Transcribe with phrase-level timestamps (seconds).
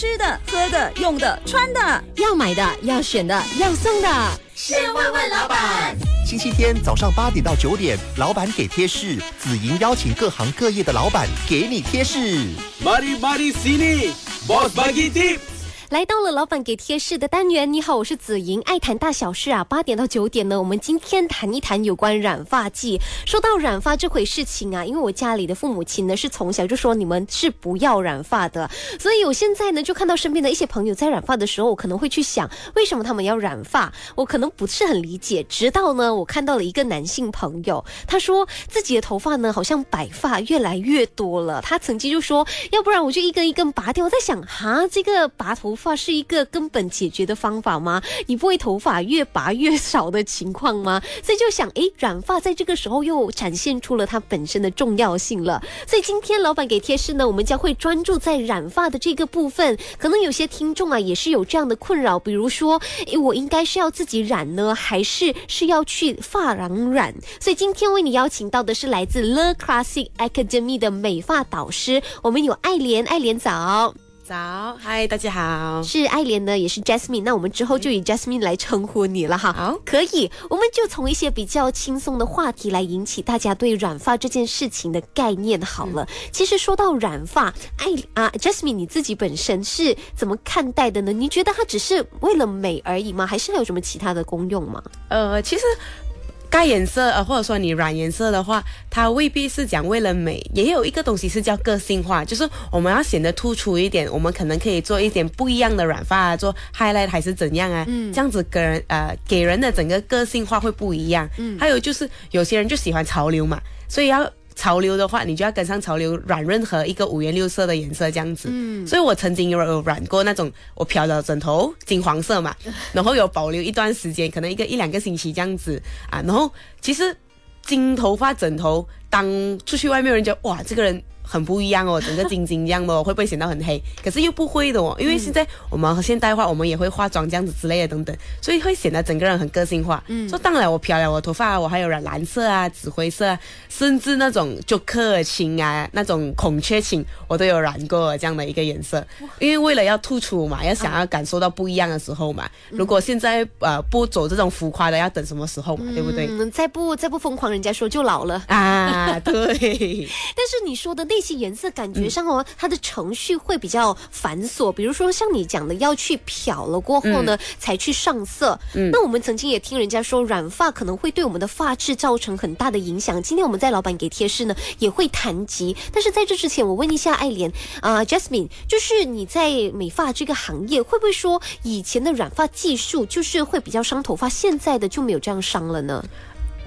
[0.00, 4.08] 吃的、喝的、用的、穿的，要买的、要选的、要送的，
[4.54, 5.94] 先问问老板。
[6.24, 12.18] 星期天早上八点到九点，老板给贴士，紫莹邀请各行各业的老板给你贴士。
[12.82, 14.14] Mari mari sini,
[14.48, 15.49] bos bagi tip.
[15.90, 17.72] 来到了老板给贴士的单元。
[17.72, 19.64] 你好，我是子莹，爱谈大小事啊。
[19.64, 22.96] 八点到九点呢，我们今天谈一谈有关染发剂。
[23.26, 28.70] 说到染发这回事情啊，因为我家里的父母亲呢是从小就说你们是不要染发的，
[29.00, 35.44] 所以我现在呢就看到身边的一些朋友在染发的时候，我可能会去想为什么他们要染发，我可能不是很理解。
[35.48, 44.04] 直到呢我看到了一个男性朋友，他说自己的头发呢好像白发越来越多了，他曾经就说要不然我就一根一根拔掉。
[44.04, 45.76] 我在想哈，这个拔头。
[45.80, 48.02] 发是一个根本解决的方法吗？
[48.26, 51.00] 你不会头发越拔越少的情况吗？
[51.24, 55.62] 所以就想，诶，染发在这个时候又展现出了它本身的重要性了。
[55.86, 59.78] 所以今天老板给贴士呢，我们将会专注在染发的这个部分。
[59.98, 67.14] 可能有些听众啊也是有这样的困扰，比如说，诶，我应该是要自己染呢，还是是要去发廊染？
[67.40, 73.94] 所以今天为你邀请到的是来自 The Classic Academy 的美发导师，我们有爱莲，爱莲早。
[74.30, 79.52] 早，嗨，大家好，是爱莲呢，也是 Jasmine，那我们之后就以 Jasmine 来称呼你了哈。
[79.52, 86.06] 好，可以，我们就从一些比较轻松的话题来引起大家对染发这件事情的概念好了。
[86.30, 91.12] 其实说到染发，爱啊，Jasmine 你自己本身是怎么看待的呢？
[91.12, 93.26] 你觉得它只是为了美而已吗？
[93.26, 94.80] 还是还有什么其他的功用吗？
[95.08, 95.64] 呃，其实。
[96.50, 111.26] 盖颜色，呃，或者说你染颜色的话，它未必是讲为了美，也有一个东西是叫个性化，就是我们要显得突出一点，我们可能可以做一点不一样的染发啊，做 highlight 还是怎样啊，嗯，这样子给人呃给人的整个个性化会不一样。
[111.38, 114.30] 嗯，还有就是有些人就喜欢潮流嘛，所以要。
[114.60, 118.50] 潮流的话，你就要跟上潮流，染任何一个五颜六色的颜色这样子。
[118.52, 122.54] 嗯，所以我曾经有有染过那种我漂的枕头金黄色嘛，
[122.92, 126.20] 然后有保留一段时间，可能一个一两个星期这样子啊。
[126.26, 127.16] 然后其实
[127.62, 129.26] 金头发枕头当
[129.64, 131.02] 出去外面人家哇，这个人。
[131.30, 133.80] 很不一样哦，整个晶晶这样的，会不会显得很黑？
[134.02, 140.02] 可是又不会的哦，因为现在我们现代化，我们也会化妆这样子之类的等等，所以会显得整个人很个性化。
[140.08, 149.06] 嗯，说当然我漂亮，我头发我还有染蓝色啊、紫灰色，甚至那种就克青啊、那种孔雀青，我都有染过这样的一个颜色。
[149.38, 152.50] 因为为了要突出嘛，要想要感受到不一样的时候嘛。
[152.70, 155.84] 如果现在呃不走这种浮夸的，要等什么时候嘛？
[155.94, 156.28] 对不对？
[156.50, 159.20] 再不再不疯狂，人家说就老了啊。
[159.20, 159.54] 对。
[160.34, 161.19] 但是你说的那。
[161.20, 164.72] 这些颜色感觉上哦，它的程序会比较繁琐。
[164.72, 168.58] 比如说像你讲的，要去漂了过后呢，才去上色。
[168.90, 173.22] 那我们曾经也听人家说，染发可能会对我们的发质造成很大的影响。
[173.22, 175.76] 今天我们在老板给贴士呢，也会谈及。
[175.92, 186.02] 但是在这之前，我问一下爱莲啊，Jasmine，就是你在美发这个行业，会不会说以前的染发技术就是会比较伤头发，现在的就没有这样伤了呢？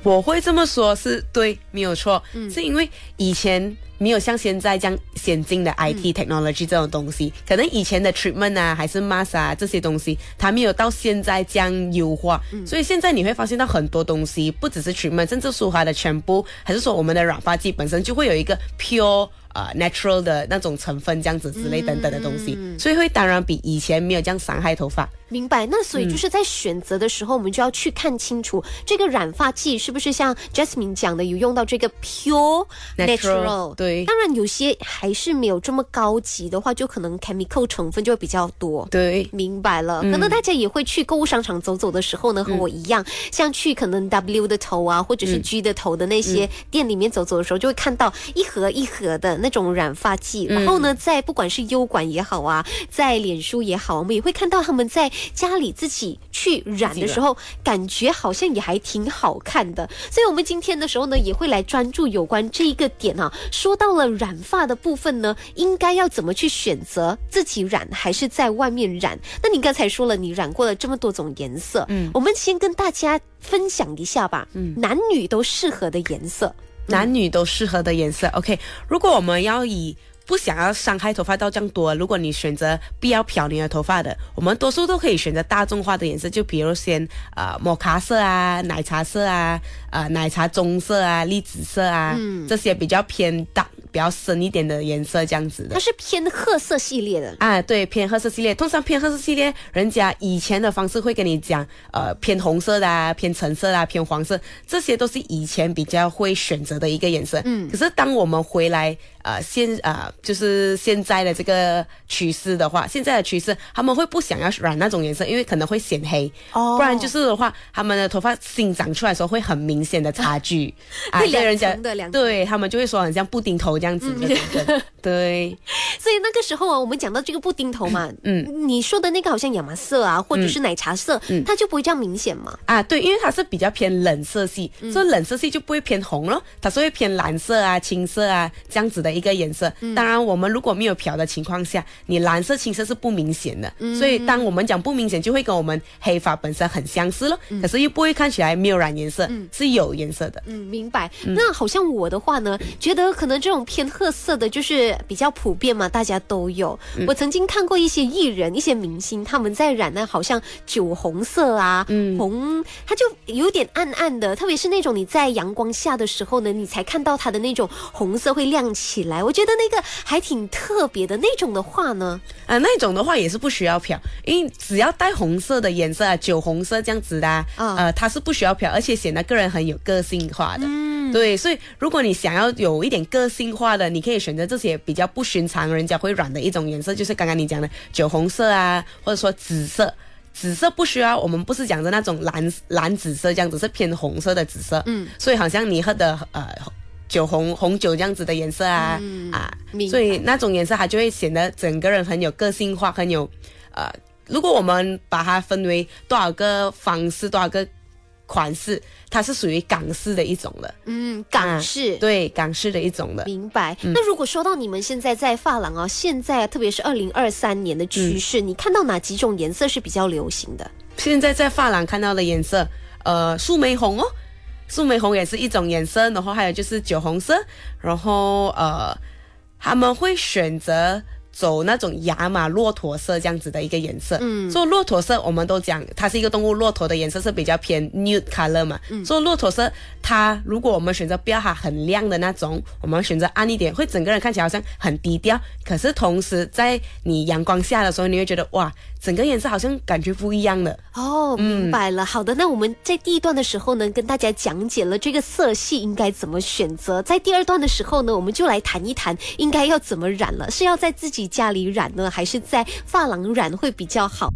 [0.03, 2.22] 我会这么说，是对，没有错，
[2.52, 2.88] 是因为
[3.18, 3.75] 以前。
[4.00, 19.30] 没有像现在这样先进的 IT technology 这种东西，可能以前的 treatment 啊，还是 mask 啊这些东西，它没有到现在这样优化，所以现在你会发现到很多东西，不只是 treatment，甚至舒华的全部，还是说我们的染发剂本身就会有一个 pure。
[19.53, 25.08] 呃，natural 的那种成分，这样子之类等等的东西，所以会当然比以前没有这样伤害头发。
[25.34, 25.66] 明白？
[25.66, 32.66] 那所以就是在选择的时候，我们就要去看清楚这个染发剂是不是像 Jasmine 讲的有用到这个 pure
[32.98, 33.76] natural。
[33.76, 34.06] 对。
[34.06, 38.88] 当然有些还是没有这么高级的话，就可能 chemical 成分就会比较多。
[38.90, 39.28] 对。
[39.34, 40.02] 明白了。
[40.04, 49.34] 可能大家也会去购物商场走走的时候呢，和我一样，像去可能 W 的头啊，或者是 G 的头的那些店里面走走的时候，就会看到一盒一盒的。
[49.44, 59.90] 那种染发剂，然后呢，在不管是优管也好啊，在脸书也好，我们也会看到他们在家里自己去染的时候，感觉好像也还挺好看的。
[60.12, 63.32] 所以，我们今天的时候呢，也会来专注有关这一个点啊。
[63.52, 69.18] 说到了染发的部分呢，应该要怎么去选择自己染还是在外面染？
[69.42, 76.54] 那你刚才说了，你染过了这么多种颜色，嗯，我们先跟大家分享一下吧，嗯，男女都适合的颜色。
[76.86, 78.60] 男女都适合的颜色，OK。
[78.90, 89.60] 如果我们要以不想要伤害头发到这样多，如果你选择必要漂你的头发的，我们多数都可以选择大众化的颜色，就比如先呃摩卡色啊、奶茶色啊、
[89.92, 92.18] 呃奶茶棕色啊、栗子色啊，
[92.48, 93.66] 这些比较偏淡。
[93.94, 97.36] 比较深一点的颜色，这样子的，它是偏褐色系列的。
[97.38, 98.56] 啊，对，偏褐色系列。
[98.56, 107.40] 通常偏褐色系列，人家以前的方式会跟你讲，呃，偏红色的啊，偏橙色啊，偏黄色，这些都是以前比较会选择的一个颜色。
[107.45, 116.78] 嗯，可是当我们回来呃现呃就是现在的这个趋势的话，现在的趋势他们会不想要染那种颜色，因为可能会显黑，哦。
[116.78, 120.74] 不然就是的话，他们的头发新长出来的时候会很明显的差距。
[121.12, 121.75] 啊，会所以人家
[122.12, 125.57] 对他们就会说很像布丁头这样子的，对。
[126.00, 132.57] 所以那个时候啊，我们讲到这个布丁头嘛，嗯，你说的那个好像亚麻色啊，或者是奶茶色，它就不会这样明显嘛。
[132.65, 139.69] 啊，对，因为它是比较偏冷色系，所以冷色系就不会偏红咯，它是会偏蓝色啊、青色啊这样子的一个颜色。
[139.94, 147.38] 当然，我们如果没有漂的情况下，你蓝色、青色是不明显的，所以当我们讲不明显，就会跟我们黑发本身很相似咯。
[147.62, 150.41] 可是又不会看起来没有染颜色，是有颜色的。
[150.45, 151.12] 嗯，明白。
[151.25, 156.80] 那好像我的话呢，觉得可能这种偏褐色的，就是比较普遍嘛，大家都有。
[157.08, 161.84] 我曾经看过一些艺人、一些明星，他们在染那好像酒红色啊，
[162.20, 169.24] 红，它就有点暗暗的，特别是那种你在阳光下的时候呢，你才看到它的那种红色会亮起来。
[169.24, 171.18] 我觉得那个还挺特别的。
[171.18, 180.66] 那种的话呢，啊，那种的话也是不需要漂，因为只要带红色的颜色啊，酒红色这样子的、啊，啊呃，它是不需要漂，而且显得个人很有个性化的。
[180.68, 189.94] 嗯，对，所以如果你想要有一点个性化的，你可以选择这些比较不寻常人家会染的一种颜色，就是刚刚你讲的酒红色啊，或者说紫色。
[190.33, 194.81] 紫色不需要，我们不是讲的那种蓝蓝紫色这样子，是偏红色的紫色。
[194.88, 196.50] 嗯，所以好像你喝的呃
[197.07, 199.54] 酒红红酒这样子的颜色啊、啊嗯啊，
[199.92, 203.30] 所以那种颜色它就会显得整个人很有个性化，很有
[203.74, 203.88] 呃。
[204.25, 207.68] 如果我们把它分为多少个方式，多少个
[208.25, 210.74] 款式，它是属于港式的一种了。
[210.86, 211.98] 嗯，港式。
[211.98, 213.24] 对港式的一种了。
[213.25, 213.75] 明白。
[213.81, 220.70] 那如果说到你们现在在发廊啊，现在特别是二零二三年的趋势，你看到哪几种颜色是比较流行的？
[220.98, 222.66] 现在在发廊看到的颜色，
[223.04, 224.06] 呃，树莓红哦，
[224.68, 227.36] 树莓红也是一种颜色，然后还有就是酒红色，
[227.80, 228.98] 然后呃，
[229.60, 231.02] 他们会选择。
[231.33, 239.69] 走那种亚麻骆驼色这样子的一个颜色，嗯，所以骆驼色我们都讲它是一个动物，骆驼的颜色是比较偏 nude color 嘛，嗯，所以骆驼色
[240.01, 248.71] 它如果我们选择不要它很亮的那种，我们选择暗一点，会整个人看起来好像很低调，可是同时在你阳光下的时候，你会觉得哇，
[249.04, 250.80] 整个颜色好像感觉不一样了。
[250.94, 252.06] 哦，明白了。
[252.06, 257.02] 好的，那我们在第一段的时候呢，跟大家讲解了这个色系应该怎么选择。
[257.02, 264.30] 在第二段的时候呢，我们就来谈一谈应该要怎么染了，是要在自己家里染呢，还是在发廊染会比较好？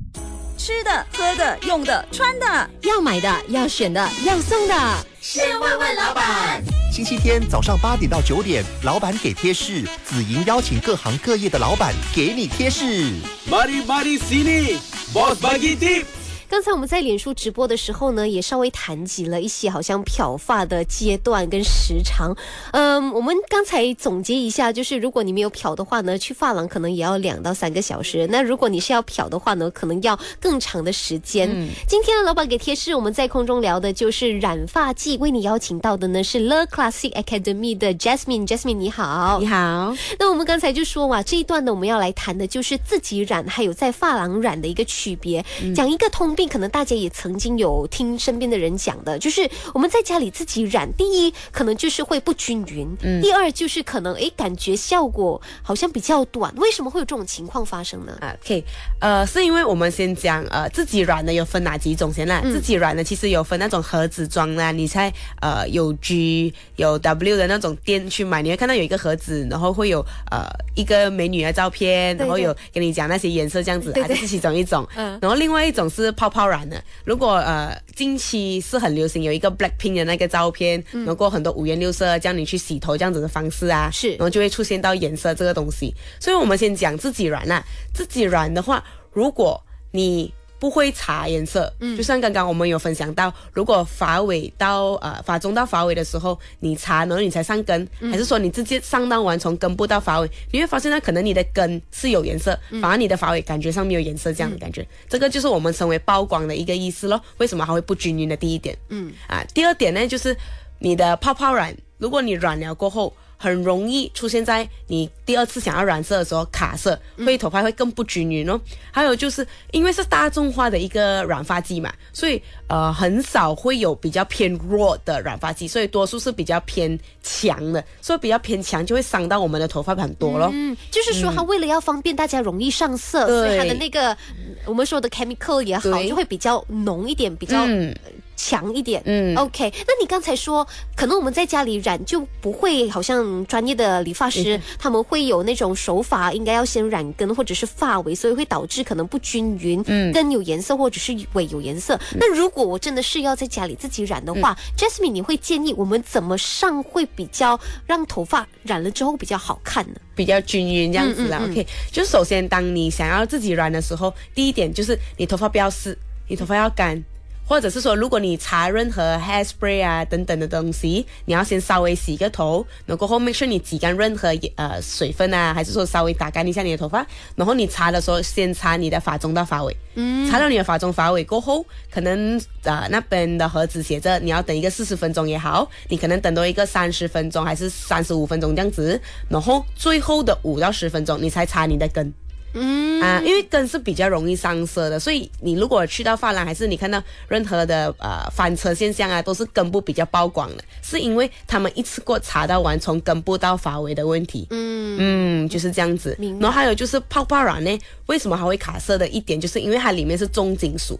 [0.57, 4.73] 吃的、喝的、用的、穿的，要买的、要选的、要送的。
[5.21, 6.63] 先问问老板。
[6.91, 13.13] 星期天早上八点到九点，老板给贴士，紫莹邀请各行各业的老板给你贴士。
[13.47, 14.77] Mari mari sini,
[15.13, 16.05] bos bagi tip.
[16.49, 22.33] 刚才我们在脸书直播的时候呢，也稍微谈及了一些好像漂发的阶段跟时长。
[22.71, 28.25] 嗯，我们刚才总结一下，就是如果你没有漂的话呢，去发廊可能也要两到三个小时。
[28.31, 31.47] 那如果你是要漂的话呢，可能要更长的时间。
[31.85, 45.43] 今天的老板给贴士，我们在空中聊的就是染发剂，为你邀请到的呢是 Le Classic Academy 的 Jasmine，Jasmine 你好，你好，那我们刚才就说哇，这一段呢，我们要来谈的就是自己染还有在发廊染的一个区别，
[45.75, 58.15] 讲一个通病，可能大家也曾经有听身边的人讲的，就是我们在家里自己染，第一可能就是会不均匀，嗯第二就是可能诶感觉效果好像比较短，为什么会有这种情况发生呢？
[58.21, 58.63] 啊，OK，
[59.01, 62.39] 呃，是因为我们先讲呃自己染的有分哪几种先啦？
[62.43, 65.11] 自己染的其实有分那种盒子装啦，你猜
[65.41, 70.45] 呃有 G 有 W 的那种店去买，你会看到有一个盒子，然后会有呃
[70.75, 74.87] 一个美女的照片，然后有跟你讲那些颜色这样子，对对啊，这是其中一种。
[74.95, 84.11] 嗯然后另外一种是泡泡泡染的，如果呃近期是很流行有一个 Blackpink 的那个照片，然后很多五颜六色，叫你去洗头这样子的方式啊，是。
[84.11, 85.93] 然后就会出现到颜色这个东西。
[86.19, 107.21] 所以我们先讲自己染啦，自己染的话，如果你不会查颜色，嗯，就像刚刚我们有分享到，如果发尾到呃发中到发尾的时候，你擦，然后你才上根，还是说你直接上到完从根部到发尾，你会发现呢，可能你的根是有颜色，反而你的发尾感觉上没有颜色这样的感觉，这个就是我们称为曝光的一个意思咯。
[107.37, 109.11] 为什么还会不均匀的第一点，嗯。
[109.27, 110.35] 啊，第二点呢就是
[110.79, 113.13] 你的泡泡染，如果你染了过后。
[113.37, 118.59] 很容易出现在你第二次想要染色的时候卡色，会头发会更不均匀哦。
[118.91, 130.49] 还有就是因为是大众化的一个染发剂嘛，所以呃很少会有比较偏弱的染发剂，所以多数是比较偏强的，所以比较偏强就会伤到我们的头发很多咯。
[130.51, 137.95] 嗯，就是说它为了要方便大家容易上色，对所以它的那个嗯我们说的 chemical 也好，就会比较浓一点，比较、嗯
[138.37, 139.01] 强一点。
[139.05, 140.65] 嗯 OK，那你刚才说，
[140.95, 151.99] 可能我们在家里染就不会，好像专业的理发师、他们会有那种手法，应该要先染根或者是发尾，所以会导致可能不均匀，嗯根有颜色或者是尾有颜色。
[152.15, 159.99] 那如果我真的是要在家里自己染的话、j 嗯 a s m i n e 你会建议我们怎么上会比较让头发染了之后比较好看呢？
[160.15, 161.41] 比较均匀这样子啦。
[161.43, 167.03] OK，就首先当你想要自己染的时候，第一点就是你头发不要湿，你头发要干。
[167.47, 174.27] 或者是说，如果你擦任何 hairspray 啊等等的东西，你要先稍微洗个头，然后过后 make sure 你挤干任何
[174.57, 192.13] 呃水分啊，还是说稍微打干一下你的头发，然后你擦的时候先擦你的发中到发尾，嗯，擦到你的发中发尾过后，可能呃那边的盒子写着你要等一个四十分钟也好，你可能等多一个三十分钟还是三十五分钟这样子，然后最后的五到十分钟你才擦你的根。
[192.59, 204.47] 嗯啊，因为根是比较容易上色的，所以你如果去到发廊，还是你看到任何的呃翻车现象啊，都是根部比较曝光的，是因为他们一次过查到完从根部到发尾的问题。
[204.49, 206.17] 嗯嗯，就是这样子。
[206.39, 210.99] 然后还有就是泡泡染呢，为什么还会卡色的一点，就是因为它里面是重金属。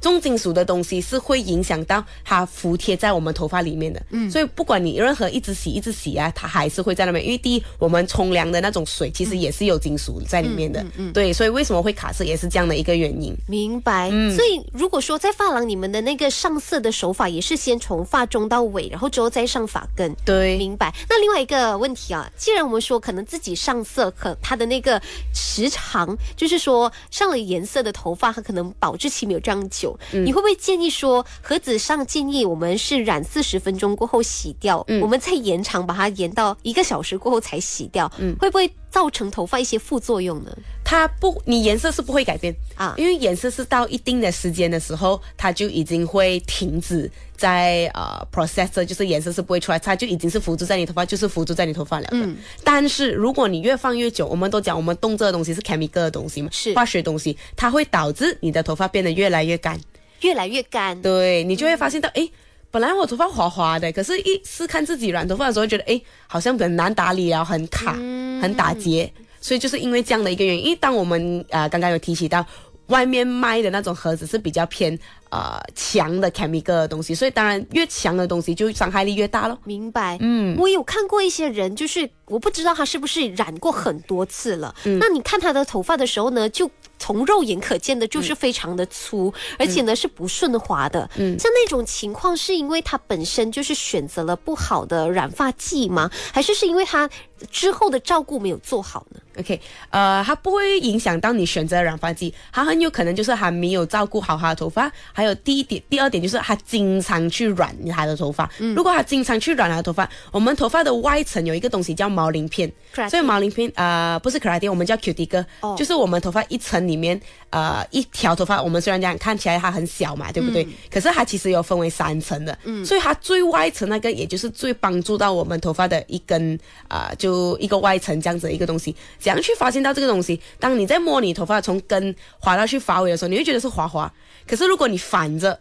[0.00, 7.24] 重金属的东西是会影响到它服贴在我们头发里面的，嗯，所以不管你任何一直洗一直洗啊，它还是会在那边。
[7.24, 13.34] 因为第一，我们冲凉的那种水其实也是有金属在里面的，嗯，对，所以为什么会卡色也是这样的一个原因。
[13.46, 14.08] 明白。
[14.34, 20.14] 所以如果说在发廊，你们的那个上色的手法也是先从发中到尾，然后之后再上发根。
[20.24, 20.94] 对，明白。
[21.08, 25.00] 那另外一个问题啊，既然我们说可能自己上色，可它的那个
[25.34, 29.87] 时长，就是说上了颜色的头发，它可能保质期没有这样久。
[30.12, 40.56] 你会不会建议说，盒子上建议我们是染四十分钟过后洗掉，我们再延长把它延到一个小时过后才洗掉，会不会造成头发一些副作用呢？
[40.84, 52.08] 它不，你颜色是不会改变啊因为颜色是到一定的时间的时候，它就已经会停止在呃 processor，就是颜色是不会出来，它就已经是附着在你头发，就是附着在你头发了。
[52.12, 59.78] 嗯但是如果你越放越久，我们都讲我们动这个东西是 chemical 的东西嘛，是化学东西，它会导致你的头发变得越来越干。
[60.22, 61.00] 越来越干。
[61.02, 62.32] 对你就会发现到，诶，
[62.70, 67.92] 本来我头发滑滑的，可是一试看自己染头发的时候，觉得哎，好像很难打理啊，很卡，
[68.40, 69.12] 很打结。
[69.40, 72.44] 所以就是因为这样的一个原因，因为当我们啊、刚刚有提起到。
[72.88, 74.98] 外面卖的那种盒子是比较偏
[75.28, 79.58] 呃强的 chemical 的东西，所以当然越强的东西就伤害力越大咯。
[79.64, 84.74] 明白，嗯，我有看过一些人，就是我不知道他是不是染过很多次了。
[84.86, 91.08] 嗯那你看他的头发的时候呢，就从肉眼可见的就是非常的粗，而且呢是不顺滑的。
[91.16, 96.10] 嗯，像那种情况，是因为他本身就是选择了不好的染发剂吗？
[96.32, 97.08] 还是是因为他
[97.50, 104.90] 之后的照顾没有做好呢？OK，呃，它不会影响到你选择染发剂，它很有可能就是还没有照顾好他的头发。
[105.12, 108.50] 还有第一点，第二点就是他经常去染他的头发。
[108.58, 112.70] 嗯如果他经常去染他的头发，我们头发的外层有一个东西叫毛鳞片
[113.08, 120.66] 所以毛鳞片呃不是 keratin，我们叫 cuticle，、哦就是我们头发一层里面呃一条头发，我们虽然讲看起来它很小嘛，对不对？
[120.90, 128.96] 可是它其实有分为三层的，嗯所以它最外层那个也就是最帮助到我们头发的一根啊、呃就一个外层这样子的一个东西。
[129.18, 130.40] 怎样去发现到这个东西？
[130.58, 134.10] 当你在摸你头发从根滑到去发尾的时候，你会觉得是滑滑。
[134.46, 135.60] 可是如果你反着，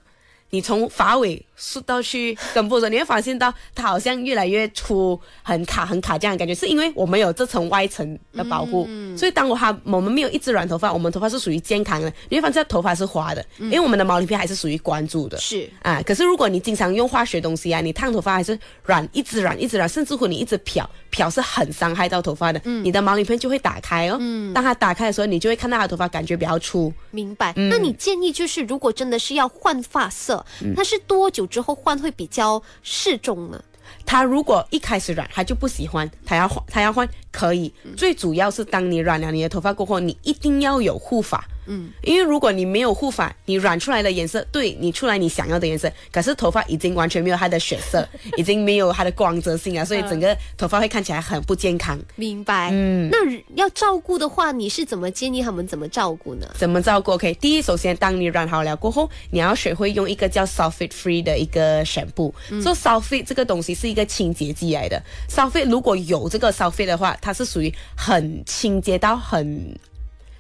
[0.52, 8.88] 你从发尾梳到去根部的时候，你会发现到它好像越来越粗，很卡很卡这样的感觉，是因为我们有这层外层的保护，
[9.18, 15.38] 所以当我它我们没有一直染头发，我们头发是属于健康的，你会发现头发是滑的，因为我们的毛鳞片还是属于关注的。
[15.40, 22.62] 是啊，可是如果你经常用化学东西啊，你烫头发还是染，一直染一直染，甚至乎你一直漂，漂是很伤害到头发的。
[22.84, 24.18] 你的毛鳞片就会打开哦。
[24.20, 26.94] 嗯当它打开的时候，你就会看到它的头发感觉比较粗。
[27.10, 27.54] 明白。
[27.56, 30.46] 那你建议就是，如果真的是要换发色，
[30.76, 33.64] 它是多久之后换会比较适中呢？
[34.06, 37.74] 他如果一开始染，他就不喜欢，他要换，他要换可以。
[37.96, 41.44] 最主要是当你染了你的头发过后，你一定要有护发。
[41.68, 48.08] 嗯，因为如果你没有护发，你染出来的颜色，对你出来你想要的颜色，可是头发已经完全没有它的血色，
[48.38, 52.00] 已经没有它的光泽性啊， 所以整个头发会看起来很不健康。
[52.16, 52.70] 明白。
[52.72, 53.18] 嗯，那
[53.56, 56.48] 要照顾的话，你是怎么建议他们怎么照顾呢？
[56.56, 62.32] 怎么照顾？OK，第一，首先当你染好了过后，你要学会用一个叫 sulfate free 的一个 shampoo。
[62.62, 69.78] 说、sulfate 这个东西是一个清洁剂来的，sulfate 如果有这个 sulfate 的话，它是属于很清洁到很。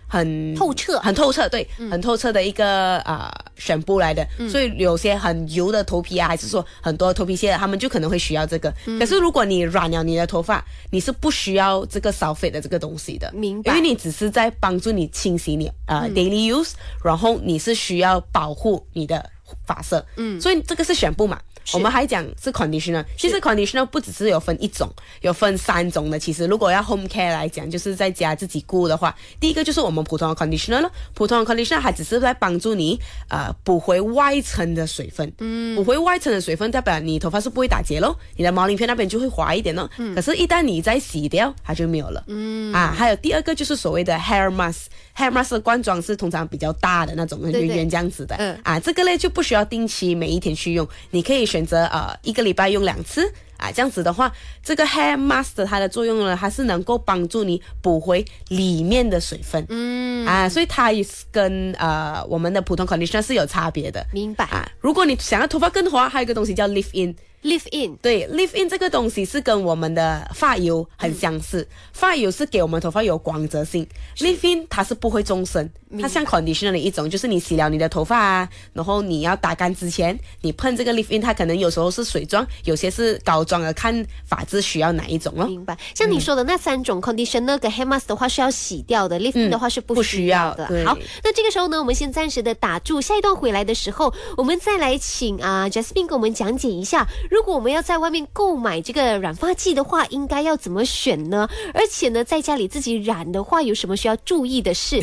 [0.08, 1.00] 很透彻。
[1.00, 8.74] 很透彻，对，很透彻的一个啊、呃、选布来的，所以有些很油的头皮啊，还是说很多头皮屑的，他们就可能会需要这个。
[9.00, 13.76] 可是如果你染了你的头发，你是不需要这个扫肥的这个东西的，明白。
[13.76, 16.72] 因为你只是在帮助你清洗你呃、daily use，
[17.04, 19.30] 然后你是需要保护你的
[19.66, 20.06] 发色。
[20.16, 21.40] 嗯，所以这个是选布嘛。
[21.74, 24.90] 我们还讲是 conditioner，其实 conditioner 不只是有分一种，
[25.22, 26.18] 有分三种的。
[26.18, 30.90] 其实如果要 home care 来讲，就是在家自己顾的话，第一个就是我们普通的 conditioner 了。
[31.14, 32.98] 普通的 conditioner 它只是在帮助你
[33.28, 39.90] 呃补回外层的水分，嗯，补回外层的水分代表你头发是不会打结喽，你的毛鳞片那边就会滑一点咯。
[39.98, 42.24] 嗯，可是，一旦你再洗掉，它就没有了。
[42.28, 48.36] 嗯，啊，还有第二个就是所谓的 hair mask，hair mask 的罐装是通常比较大的那种圆圆这样子的。
[48.38, 51.57] 嗯，啊，这个呢就不需要定期每一天去用，你可以选。
[51.58, 64.06] 选择呃一个礼拜用两次啊，这样子的话，这个 hair mask 它的作用呢，它是能够帮助你补回里面的水分，嗯啊，所以它也是跟呃我们的普通 conditioner 是有差别的。
[64.14, 64.70] 明白啊？
[64.80, 67.16] 如果你想要头发更滑，还有一个东西叫 leave in。
[67.44, 85.46] Live in 对，Live in 这个东西是跟我们的发油很相似，发油是给我们头发有光泽性，Live in 它是不会终身，它像 conditioner 的一种，就是你洗了你的头发啊，然后你要打干之前，你喷这个 Live in，它可能有时候是水状，有些是膏状的，看发质需要哪一种哦。
[85.46, 90.66] 明白，像你说的那三种 conditioner 跟 hair mask 的话是要洗掉的，Live in 的话是不需要的。
[90.86, 97.08] 好，那这个时候呢，我们先暂时的打住，下一段回来的时候，我们再来请啊 Jasmine 给我们讲解一下。
[97.30, 101.48] 如果我们要在外面购买这个染发剂的话，应该要怎么选呢？
[101.74, 105.02] 而且呢，在家里自己染的话，有什么需要注意的事？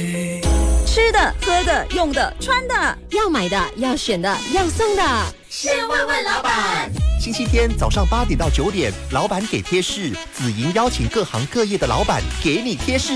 [0.87, 5.02] 吃的、喝的、用的、穿的，要买的、要选的、要送的，
[5.49, 6.90] 先问问老板。
[7.21, 13.12] 星期天早上八点到九点，老板给贴士，紫莹邀请各行各业的老板给你贴士。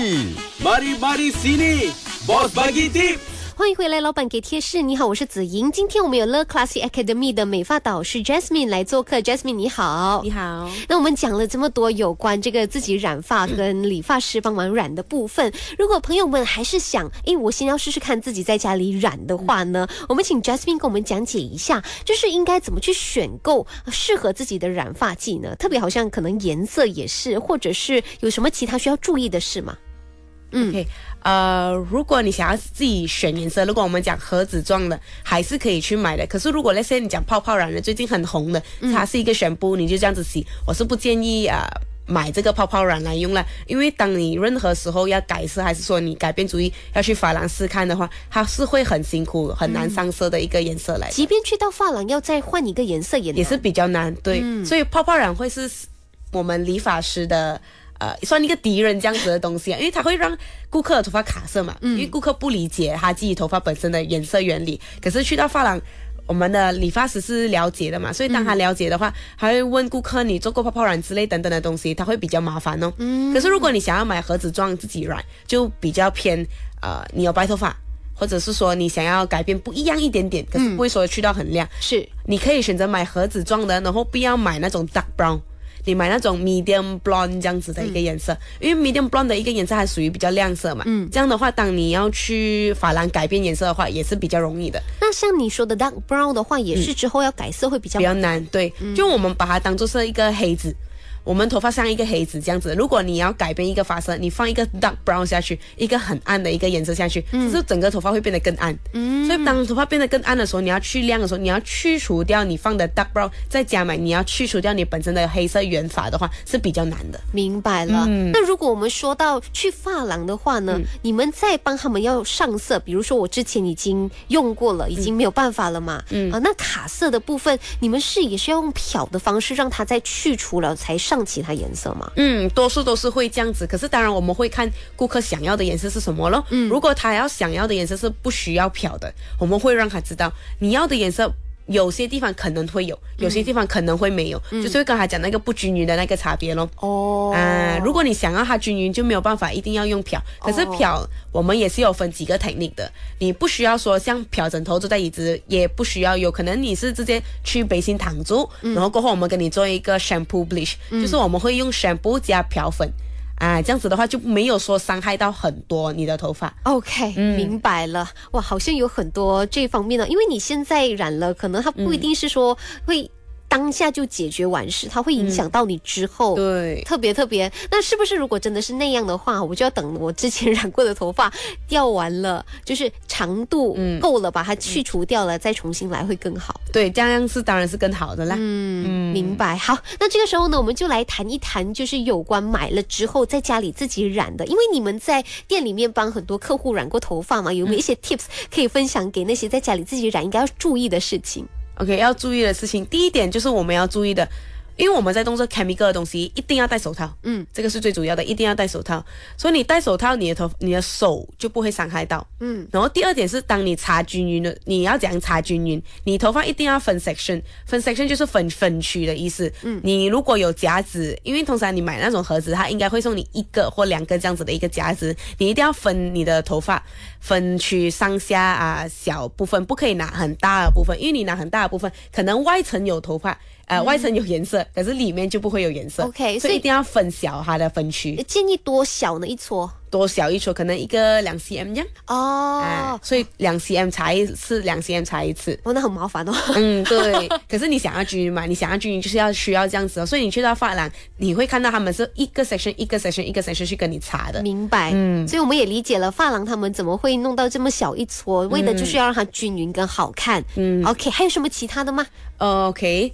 [0.63, 1.91] Mari mari sini,
[2.25, 3.17] boss bagi tip。
[3.59, 4.81] 欢迎回来，老板给贴士。
[4.81, 5.69] 你好，我是子莹。
[5.69, 9.19] 今天我们有 Le Classy Academy 的美发导师 Jasmine 来做客。
[9.19, 10.71] Jasmine 你好，你好。
[10.87, 15.51] 那我们讲了这么多有关这个自己染发跟理发师帮忙染的部分。
[15.77, 25.53] 如果朋友们还是想，哎，我先要试试看自己在家里染的话呢，我们请 Jasmine 给我们讲解一下，就是应该怎么去选购适合自己的染发剂呢？
[25.57, 29.75] 特别好像可能颜色也是，或者是有什么其他需要注意的事吗？
[30.51, 30.85] 嗯。
[31.21, 36.25] 呃，如果你想要自己选颜色，如果我们讲盒子状的，还是可以去买的。
[36.27, 41.67] 可是如果那些你讲泡泡染的，最近很红的，它是一个选布，你就这样子洗，我是不建议啊
[42.07, 51.09] 买这个泡泡染来用了，因为当你任何时候要改色，还是说你改变主意要去发廊试看的话，它是会很辛苦、很难上色的一个颜色来。
[51.09, 54.15] 即便去到发廊要再换一个颜色，也也是比较难。
[54.23, 55.69] 对，所以泡泡染会是
[56.31, 57.59] 我们理发师的。
[57.99, 60.35] 呃，算一个敌人这样子的东西啊，因为它会让
[60.69, 64.79] 顾客的头发卡色嘛，因为顾客不理解他自己头发本身的颜色原理。
[65.01, 65.81] 可是去到发廊，
[66.25, 72.93] 我们的理发师是了解的嘛，所以当他了解的话，还会问顾客你做过泡泡染之类等等的东西，他会比较麻烦哦。
[72.99, 73.33] 嗯。
[73.33, 76.45] 可是如果你想要买盒子状自己染，就比较偏
[76.81, 77.75] 呃，你有白头发，
[78.13, 85.41] 或者是说你想要改变不一样一点点，可是不会说去到很亮，是，你可以选择买盒子状的，然后不要买那种 dark brown。
[85.85, 90.83] 你买那种 medium blonde 这样子的一个颜色，因为 medium blonde 的一个颜色还属于比较亮色嘛。
[90.87, 94.81] 嗯，这样的话，当你要去发廊改变颜色的话，也是比较容易的。
[95.01, 98.43] 那像你说的 dark brown 的话，也是之后要改色会比较比较难。
[98.45, 100.75] 对，就我们把它当做是一个黑子。
[101.23, 108.77] 我们头发像一个黑子这样子，如果你要改变一个发色，你放一个 dark brown 下去，一个很暗的一个颜色下去，就是整个头发会变得更暗。
[108.93, 117.19] 嗯，所以当头发变得更暗的时候，你要去亮的时候，你要去除掉你放的 dark brown，再加满你要去除掉你本身的黑色原发的话是比较难的。
[117.31, 118.07] 明白了。
[118.33, 126.03] 那如果我们说到去发廊的话呢，你们在帮他们要上色，比如说我之前已经用过了，已经没有办法了嘛。
[126.09, 131.19] 嗯啊，那卡色的部分，你们是也是要用漂的方式让它再去除了才上。
[131.29, 132.09] 其他颜色吗？
[132.15, 133.67] 嗯，多数都是会这样子。
[133.67, 136.43] 可是当然我们会看顾客想要的颜色是什么咯。
[136.49, 141.31] 嗯，如果他要想要的颜色是不需要漂的，我们会让他知道你要的颜色。
[141.69, 146.67] 有些地方可能会有，有些地方可能会没有，就是会刚才讲那个不均匀的那个差别咯。
[146.77, 150.21] 哦，啊，如果你想要它均匀，就没有办法一定要用漂。
[150.39, 162.91] 可是漂我们也是有分几个 technique 的，你不需要说像漂枕头坐在椅子，也不需要有可能你是直接去背心躺住，然后过后我们给你做一个 shampoo bleach，就是我们会用 shampoo 加漂粉。
[163.39, 166.53] 啊，这样子的话就没有说伤害到很多你的头发。
[166.63, 168.07] OK，明白了。
[168.31, 173.09] 哇，好像有很多这方面的，因为你现在染了，可能它不一定是说会
[173.49, 176.35] 当下就解决完事，它会影响到你之后。
[176.35, 181.33] 对，特别特别，那是不是如果真的是那样的话，我就要等我之前染过的头发
[181.67, 186.61] 掉完了，就是长度够了，把它去除掉了，再重新来会更好。
[186.71, 188.35] 对，这样是当然是更好的啦。
[188.37, 189.57] 嗯，明白。
[189.57, 201.43] 好，那这个时候呢，我们就来谈一谈，就是有关买了之后在家里自己染的，因为你们在店里面帮很多客户染过头发嘛，有没有一些 tips 可以分享给那些在家里自己染应该要注意的事情
[201.79, 204.29] ？OK，要注意的事情，第一点就是我们要注意的。
[204.79, 207.13] 因为我们在动这 chemical 的东西，一定要戴手套。
[207.23, 209.05] 嗯，这个是最主要的，一定要戴手套。
[209.37, 212.25] 所以你戴手套，你的头、你的手就不会伤害到。
[212.39, 215.83] 嗯，然后第二点是，当你擦均匀的，你要怎样擦均匀？
[216.05, 219.51] 你头发一定要分 section，分 section 就是分分区的意思。
[219.63, 226.81] 嗯，你如果有夹子，因为通常你买那种盒子，它应该会送你一个或两个这样子的一个夹子，你一定要分你的头发
[227.19, 233.37] 分区上下啊，小部分不可以拿很大的部分，因为你拿很大的部分，可能外层有头发。
[233.69, 236.03] 呃，外层有颜色，可是里面就不会有颜色。
[236.03, 238.15] OK，所以一定要分小它的分区。
[238.27, 239.27] 建议多小呢？
[239.27, 239.69] 一撮？
[239.91, 240.51] 多小一撮？
[240.51, 241.87] 可能一个两 cm 这样。
[242.07, 245.59] 哦，所以两 cm 擦一次，两 cm 擦一次。
[245.63, 246.33] 哦，那很麻烦哦。
[246.55, 247.27] 嗯，对。
[247.47, 248.47] 可是你想要均匀嘛？
[248.47, 250.05] 你想要均匀，就是要需要这样子哦。
[250.05, 254.41] 所以你去到发廊，你会看到他们是一个 section 一个 section 一个 section 去跟你擦的。
[254.41, 254.91] 明白。
[254.95, 255.27] 嗯。
[255.27, 260.43] 所以我们也理解了发廊他们怎么会弄到这么小一撮，为的就是要让它均匀跟好看。
[260.55, 260.83] 嗯。
[260.85, 262.03] OK，还有什么其他的吗
[262.37, 263.11] ？OK。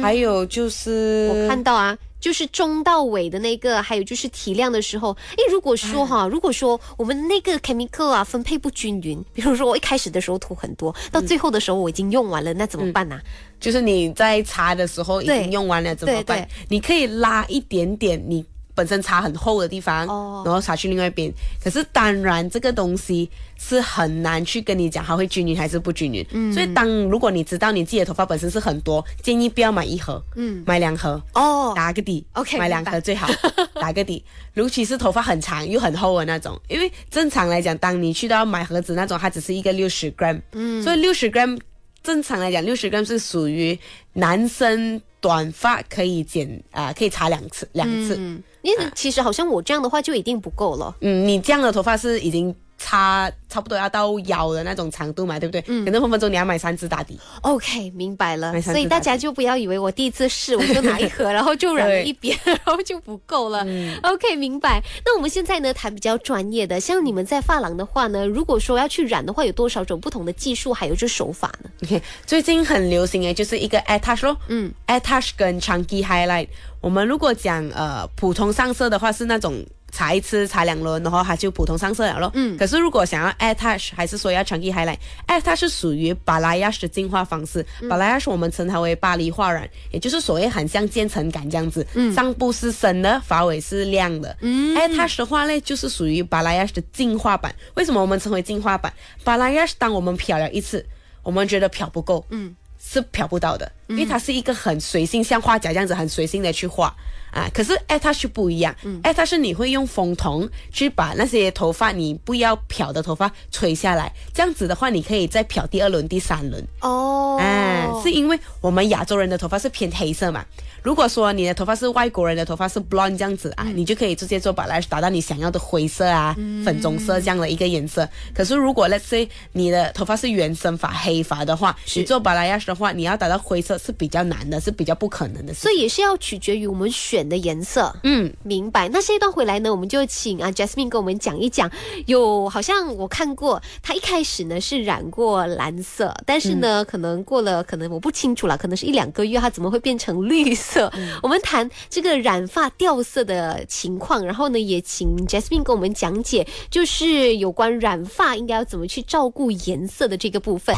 [0.00, 13.20] 还有就是我看到啊，就是中到尾的那个，还有就是提亮的时候，哎，如果说哈，如果说我们那个 chemical 啊分配不均匀，比如说我一开始的时候涂很多，到最后的时候我已经用完了，那怎么办呢？
[13.58, 16.46] 就是你在擦的时候已经用完了，怎么办？
[16.68, 18.44] 你可以拉一点点你。
[18.74, 20.06] 本身擦很厚的地方，
[20.44, 21.32] 然后擦去另外一边。
[21.62, 23.28] 可是当然，这个东西
[23.58, 26.26] 是很难去跟你讲它会均匀还是不均匀。
[26.32, 32.24] 嗯，所以当如果你知道你自己的头发本身是很多，建议不要买一盒，嗯，买两盒哦，打个底。
[32.32, 33.28] OK，买两盒最好，
[33.80, 34.24] 打个底。
[34.54, 41.58] 尤其是头发很长又很厚的那种，因为正常来讲，当你去到买盒子那种，它只是一个六十 gram，嗯，所以六十 gram
[42.02, 43.78] 正常来讲，六十 gram 是属于
[44.14, 48.16] 男生短发可以剪啊，可以擦两次两次。
[48.18, 50.94] 嗯你其实好像我这样的话就一定不够了。
[51.00, 52.54] 嗯，你这样的头发是已经。
[52.82, 55.62] 差差不多要到腰的那种长度嘛，对不对？
[55.66, 55.84] 嗯。
[55.84, 57.20] 可能分分钟你要买三支打底。
[57.42, 58.58] OK，明白了。
[58.62, 63.64] 所以大家就不要以为我第一次试我就拿一盒，然后就染了一 边，然后就不够了。
[64.02, 64.82] OK，明白。
[65.04, 76.48] 那我们现在呢谈比较专业的，像你们在发廊的话呢，如果说要去染的话，有多少种不同的技术，还有就是手法呢？OK，最近很流行诶，就是一个 attach 咯，嗯，attach 跟 chunky highlight。
[76.80, 79.62] 我们如果讲呃普通上色的话，是那种。
[79.90, 82.30] 擦一次，擦两轮，然后它就普通上色了咯。
[82.34, 82.56] 嗯。
[82.56, 87.64] 可是如果想要 attach，还是说要 chunky highlight，attach 是属于巴拉雅的进化方式。
[87.88, 91.86] 巴拉雅是我们称它为巴黎画染，也就是所谓很像渐层感这样子。
[91.94, 92.12] 嗯。
[92.14, 94.36] 上部是深的，发尾是亮的。
[94.40, 94.74] 嗯。
[94.76, 97.54] attach 的话呢，就是属于巴拉雅的进化版。
[97.74, 98.92] 为什么我们称为进化版？
[99.24, 100.84] 巴拉雅当我们漂了一次，
[101.22, 106.94] 我们觉得漂不够，嗯，是漂不到的，因为它是一个很随性，像画家这样子，很随性的去画。
[107.32, 108.74] 啊，可是 attach 不一样
[109.04, 116.60] ，attach 你会用风筒去把那些头发你不要漂的头发吹下来，这样子的话，你可以再漂第二轮、第三轮。
[116.80, 120.44] 哦，啊，是因为我们亚洲人的头发是偏黑色嘛。
[120.82, 128.08] 如果说你的头发是外国人的头发是 blonde 这样子啊，你就可以直接做把来达到你想要的灰色啊、粉棕色这样的一个颜色。
[128.34, 135.52] 可是如果 let's say 你的头发是原生发黑发的话，你做巴拉雅的话，你要达到灰色是比较难的，是比较不可能的。
[135.52, 137.92] 所以也是要取决于我们选的颜色。
[138.04, 138.88] 嗯，明白。
[138.88, 141.70] 那下一段回来呢，我们就请啊 Jasmine 跟我们讲一讲。
[142.06, 150.60] 有好像我看过，他一开始呢是染过蓝色，但是呢可能过了可能我不清楚了，可能是一两个月，它怎么会变成绿色？
[150.60, 160.76] 色，我们谈这个染发掉色的情况，然后呢，也请 Jasmine 跟我们讲解，就是有关染发应该要怎么去照顾颜色的这个部分。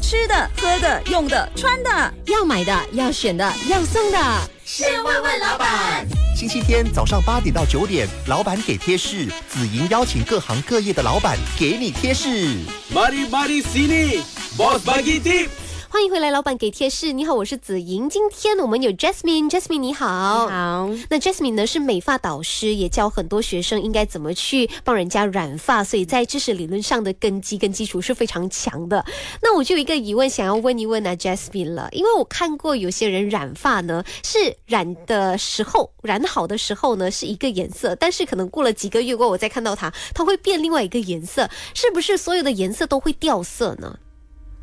[0.00, 4.18] 吃的、喝的、用的、穿的，要买的、要选的、要送的，
[4.64, 6.06] 先问问老板。
[6.34, 12.28] 星期天早上八点到九点，老板给贴士，紫莹邀请各行各业的老板给你贴士。
[12.94, 15.59] Mari Mari Sini，Boss Bagi Tip。
[15.92, 17.12] 欢迎回来，老板给贴士。
[17.12, 18.08] 你好，我是子莹。
[18.08, 20.46] 今天我们有 Jasmine，Jasmine 你好。
[20.46, 20.88] 好。
[21.08, 29.04] 那 Jasmine 呢是美发导师，也教很多学生应该怎么去帮人家染发，所以在知识理论上的根基跟基础是非常强的。
[29.42, 43.98] 那我就有一个疑问想要问一问啊，Jasmine 了，因为我看过有些人染发呢是染的时候染好的时候呢是一个颜色，但是可能过了几个月过后我再看到它，它会变另外一个颜色，是不是所有的颜色都会掉色呢？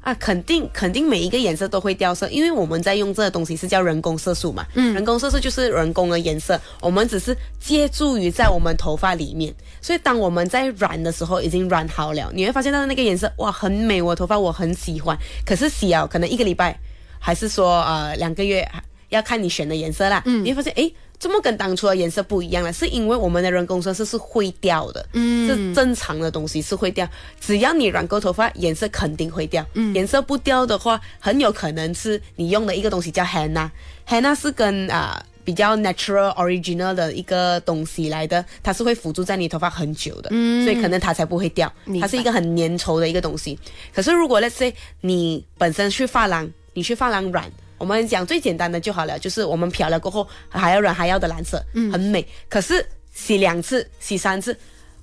[0.07, 16.79] 啊，肯定肯定每一个颜色都会掉色，因为我们在用这个东西是叫人工色素嘛，嗯，人工色素就是人工的颜色，我们只是借助于在我们头发里面，所以当我们在染的时候已经染好了，你会发现它的那个颜色哇很美，我头发我很喜欢，可是洗啊可能一个礼拜，
[17.19, 18.65] 还是说呃两个月，
[19.09, 20.93] 要看你选的颜色啦，嗯，你会发现诶。
[21.19, 22.71] 怎么跟当初的颜色不一样了？
[22.71, 27.07] 是因为我们的人工色素是会掉的，嗯，是正常的东西是会掉。
[27.39, 29.65] 只要你染过头发，颜色肯定会掉。
[29.73, 41.71] 嗯，颜色不掉的话，很有可能是你用的一个东西叫 henna，henna 是跟啊比较 natural original 的一个东西来的，它是会辅助在你头发很久的，嗯，所以可能它才不会掉。
[41.99, 43.57] 它是一个很粘稠的一个东西。
[43.91, 47.51] 可是如果 let's say 你本身去发廊，你去发廊染。
[47.77, 52.25] 我们讲最简单的就好了，就是我们漂了过后还要染还要的蓝色，嗯，很美。
[52.49, 54.57] 可是洗两次、洗三次。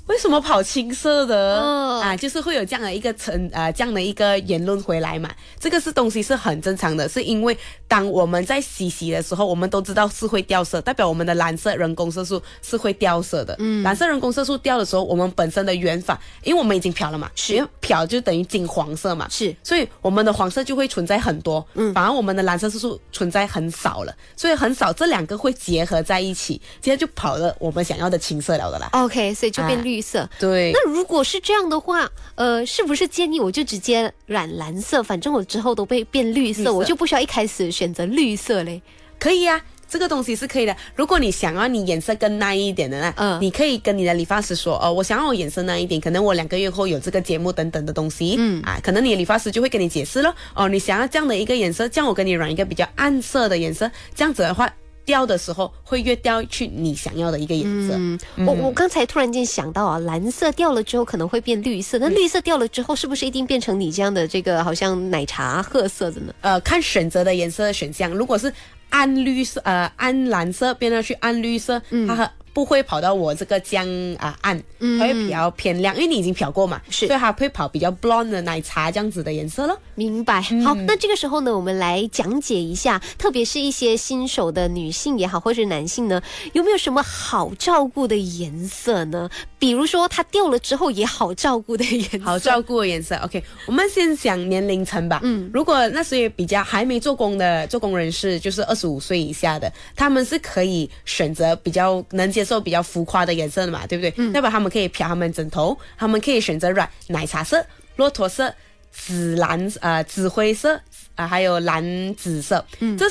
[0.07, 1.59] 为什么跑青色的
[2.01, 2.15] 啊？
[2.15, 5.31] 就是会有这样的一个成呃这样的一个言论回来嘛？
[5.59, 7.57] 这个是东西是很正常的，是因为
[7.89, 13.57] 当我们在洗洗的时候，我们都知道是会掉色，代表我们的蓝色人工色素是会掉色的。
[13.59, 28.91] 嗯，蓝色人工色素掉的时候，我们本身的原法，因为我们已经漂了嘛，是漂就等于金黄色嘛，是，所以我们的黄色就会存在很多，嗯，反而我们的蓝色色素存在很少了，所以很少这两个会结合在一起，今天就跑了我们想要的青色了的啦。
[28.93, 29.94] OK，所以就变绿。
[29.95, 35.01] 绿色对，那如果是这样的话，呃，是不是建议我就直接染蓝色？
[35.01, 38.83] 反正我之后都被变绿色，我就不需要一开始选择绿色嘞。
[39.21, 40.77] 可以啊，这个东西是可以的。
[40.97, 54.69] 如果你想要你颜色更耐一点的呢，嗯，你可以跟你的理发师说，哦，我想要我颜色耐一点，可能我两个月后有这个节目等等的东西，嗯啊，可能你的理发师就会跟你解释了，哦，你想要这样的一个颜色，这样我给你染一个比较暗色的颜色，这样子的话。
[55.05, 57.95] 掉的时候会越掉去你想要的一个颜色。
[57.97, 66.35] 嗯，我我刚才突然间想到啊，蓝色掉了之后可能会变绿色，那绿色掉了之后是不是一定变成你这样的这个好像奶茶褐色的呢？
[66.41, 68.53] 呃，看选择的颜色选项，如果是
[68.91, 72.31] 暗绿色呃暗蓝色变上去暗绿色，它。
[72.55, 73.87] 不会跑到我这个江
[74.19, 79.77] 啊暗，它会比较偏亮，因为你已经漂过嘛，是，所以它会跑比较 blonde 的奶茶这样子的颜色咯。
[79.97, 80.41] 明白。
[80.65, 89.29] 好，那这个时候呢，我们来讲解一下，特别是一些新手的女性也好，或者男性呢，有没有什么好照顾的颜色呢？
[89.59, 92.19] 比如说它掉了之后也好照顾的颜色。
[92.21, 93.43] 好照顾的颜色，OK。
[93.67, 95.19] 我们先讲年龄层吧。
[95.25, 102.44] 嗯，如果那些比较还没做工的做工人士，就是二十五岁以下的，他们是可以选择比较能接。
[102.45, 104.13] 受比较浮夸的颜色的嘛，对不对？
[104.17, 104.33] 嗯。
[104.33, 107.65] 代表他们可以漂他们枕头，他们可以选择软奶茶色、
[107.97, 108.55] 骆驼色、
[108.91, 110.81] 紫蓝呃、紫灰色
[111.15, 112.65] 啊，还有蓝紫色。
[112.81, 112.97] 嗯。
[112.99, 113.07] 这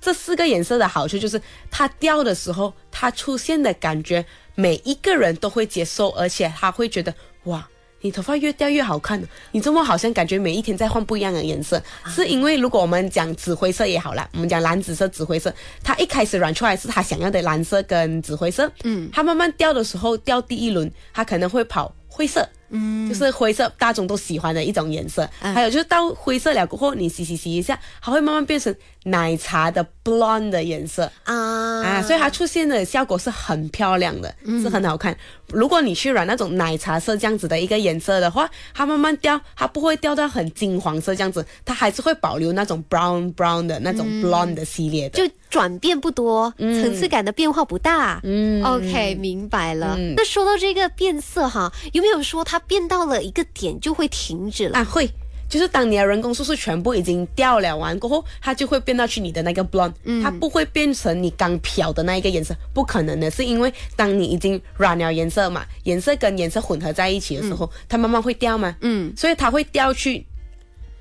[0.00, 4.24] 这四个颜色的好处就是，它掉的时候，它出现的感觉，
[4.54, 7.68] 每一个人都会接受，而且他会觉得哇。
[8.00, 22.48] 你头发越掉越好看，你怎么好像感觉每一天在换不一样的颜色，是因为如果我们讲紫灰色也好啦，我们讲蓝紫色、紫灰色，它一开始染出来是它想要的蓝色跟紫灰色，嗯，它慢慢掉的时候掉第一轮，它可能会跑灰色。
[22.70, 25.28] 嗯，就是灰色，大众都喜欢的一种颜色。
[25.40, 32.02] 还有就是到灰色了过后，你洗洗洗一下，它会慢慢变成奶茶的 blonde 的颜色啊啊！
[32.02, 35.16] 所以它出现的效果是很漂亮的，是很好看。
[35.48, 45.18] 如果你去染那种奶茶色这样子的一个颜色的话，它慢慢掉，它不会掉到很金黄色这样子，它还是会保留那种 brown brown 的那种 blonde 的系列的。
[45.26, 48.20] 就转变不多，层次感的变化不大。
[48.24, 49.96] 嗯，OK，明白了。
[50.14, 52.57] 那说到这个变色哈，有没有说它？
[52.60, 54.78] 变到了一个点就会停止了。
[54.78, 55.08] 啊，会，
[55.48, 59.92] 就是当你的人工素素全部已经掉了完过后，它就会变到去你的那个 blonde，
[60.22, 70.26] 它不会变成你刚漂的那一个颜色，不可能的，是因为当你已经染了颜色嘛，颜色跟颜色混合在一起的时候，它慢慢会掉嘛，嗯，所以它会掉去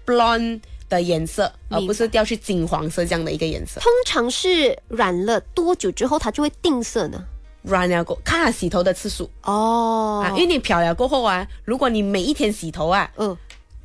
[0.05, 3.81] blonde 的颜色，而不是掉去金黄色这样的一个颜色。
[3.81, 7.21] 通常是染了多久之后它就会定色呢？
[7.73, 9.29] 染了过，看下洗头的次数。
[9.43, 13.35] 哦，啊，因为你漂了过后啊，如果你每一天洗头啊，嗯，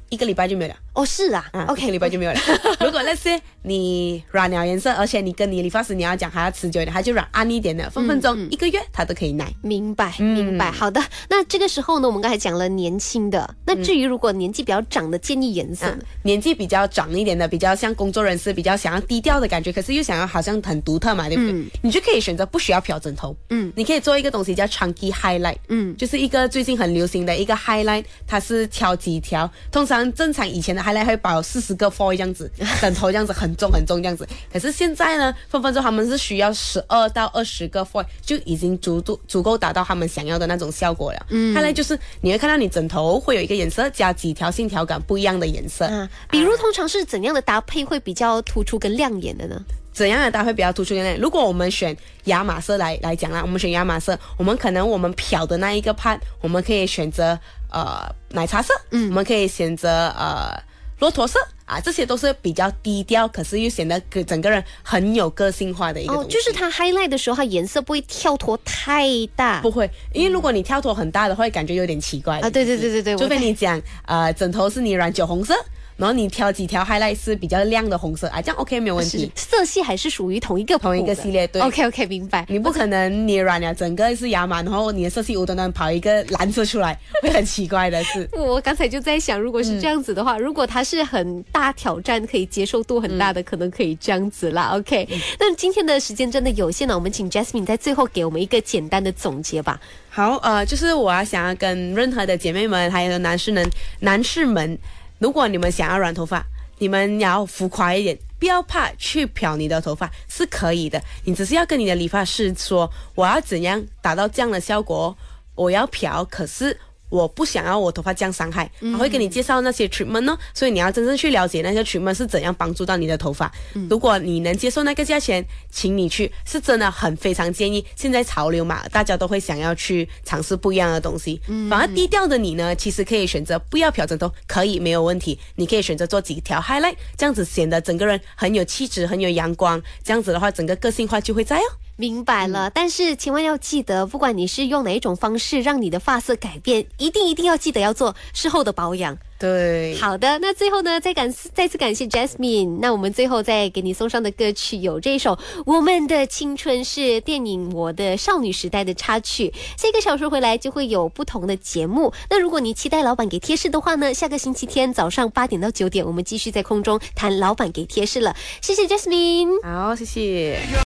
[0.08, 0.76] 一个礼拜就没有了。
[0.94, 2.38] 哦，是啊，OK，礼拜就没有了。
[2.80, 9.50] 如果那些你染了颜色，而且你跟你理发师你要讲还要持久一点，他就染暗一点的，分分钟一个月他都可以耐。
[9.62, 10.70] 明白，明白。
[10.70, 15.86] 好的，那这个时候呢，我们刚才讲了年轻的，那至于如果年纪比较长的，建议颜色。
[16.24, 21.64] 年纪比较长一点的，比较像工作人士，比较想要低调的感觉，可是又想要好像很独特嘛，对不对？
[21.80, 30.81] 你就可以选择不需要漂枕头，嗯，你可以做一个东西叫 chunky highlight，嗯，就是一个最近很流行的一个 highlight，它是挑几条，通常正常以前的。
[30.82, 34.26] 的 highlight 会包四十个 foil 这样子， 枕头这样子很重很重这样子。
[34.52, 41.26] 可是现在呢，分分钟他们是需要十二到二十个 foil 就已经足足足够达到他们想要的那种效果了。
[41.30, 45.86] 嗯，看来就是你会看到你枕头会有一个颜色加几条线条感不一样的颜色。
[45.86, 49.60] 嗯，比如通常是怎样的搭配会比较突出跟亮眼的呢？
[49.92, 50.94] 怎样的搭配比较突出？
[50.94, 51.14] 呢？
[51.18, 57.38] 如果我们选亚麻色来来讲啦，我们选亚麻色，我们可能我们漂的那一个 part，我们可以选择
[57.70, 60.58] 呃奶茶色，嗯，我们可以选择呃
[61.02, 66.28] 骆驼色啊，这些都是比较低调，可是又显得个整个人很有个性化的一个东西。
[66.30, 72.48] 就是它 highlight 的时候，它颜色不会跳脱太大，不会，因为如果你跳脱很大的话，会感觉有点奇怪啊。
[72.48, 75.52] 对对对对对，除非你讲呃枕头是你染酒红色。
[75.96, 79.30] 然后你挑几条 highlight 是比较亮的红色啊，这样 OK 没有问题。
[79.34, 81.62] 色系还是属于同一个同一个系列，对。
[81.62, 82.44] OK OK 明白。
[82.48, 88.28] 你不可能你染了整个是亚麻，然后你的色系无端端跑一个蓝色出来，会很奇怪的是。
[88.36, 94.70] 我刚才就在想，如果是这样子的话，如果它是很大挑战，可以接受度很大的，可能可以这样子啦。
[94.74, 95.08] OK。
[95.38, 99.80] 那今天的时间真的有限了，我们请 Jasmine 在最后给我们一个简单的总结吧。
[100.08, 103.66] 好，呃，就是我要想要跟任何的姐妹们，还有男士们，
[104.00, 104.78] 男士们，
[105.22, 106.44] 如果你们想要染头发。
[106.78, 111.00] 你们要浮夸一点，不要怕去漂你的头发是可以的。
[111.22, 115.16] 你只是要跟你的理发师说，我要怎样达到这样的效果，
[115.54, 116.76] 我要漂，可是。
[117.12, 123.52] 我不想要我头发这样伤害，我会给你介绍那些 treatment 呢，所以你要真正去了解那些 treatment 是怎样帮助到你的头发。
[123.90, 127.84] 如果你能接受那个价钱，请你去，是真的很非常建议。
[127.96, 131.38] 现在潮流嘛，大家都会想要去尝试不一样的东西。
[131.68, 135.38] 反而低调的你呢，其实可以选择不要漂整头，可以没有问题。
[135.56, 139.78] 你可以选择做几条 highlight，这样子显得整个人很有气质，很有阳光。
[140.02, 141.76] 这样子的话，整个个性化就会在哦。
[141.96, 149.16] 明白了，但是千万要记得，不管你是用哪一种方式让你的发色改变，一定一定要记得要做事后的保养。
[149.38, 152.78] 对，好的，那最后呢，再感再次感谢 Jasmine。
[152.80, 155.34] 那我们最后再给你送上的歌曲有这首
[155.66, 159.52] 《我们的青春》，是电影《我的少女时代》的插曲。
[159.76, 162.12] 下一个小时回来就会有不同的节目。
[162.30, 168.36] 那如果你期待老板给贴士的话呢，下个星期天早上八点到九点，我们继续在空中谈老板给贴士了。
[168.60, 170.60] 谢谢 Jasmine，好，谢谢。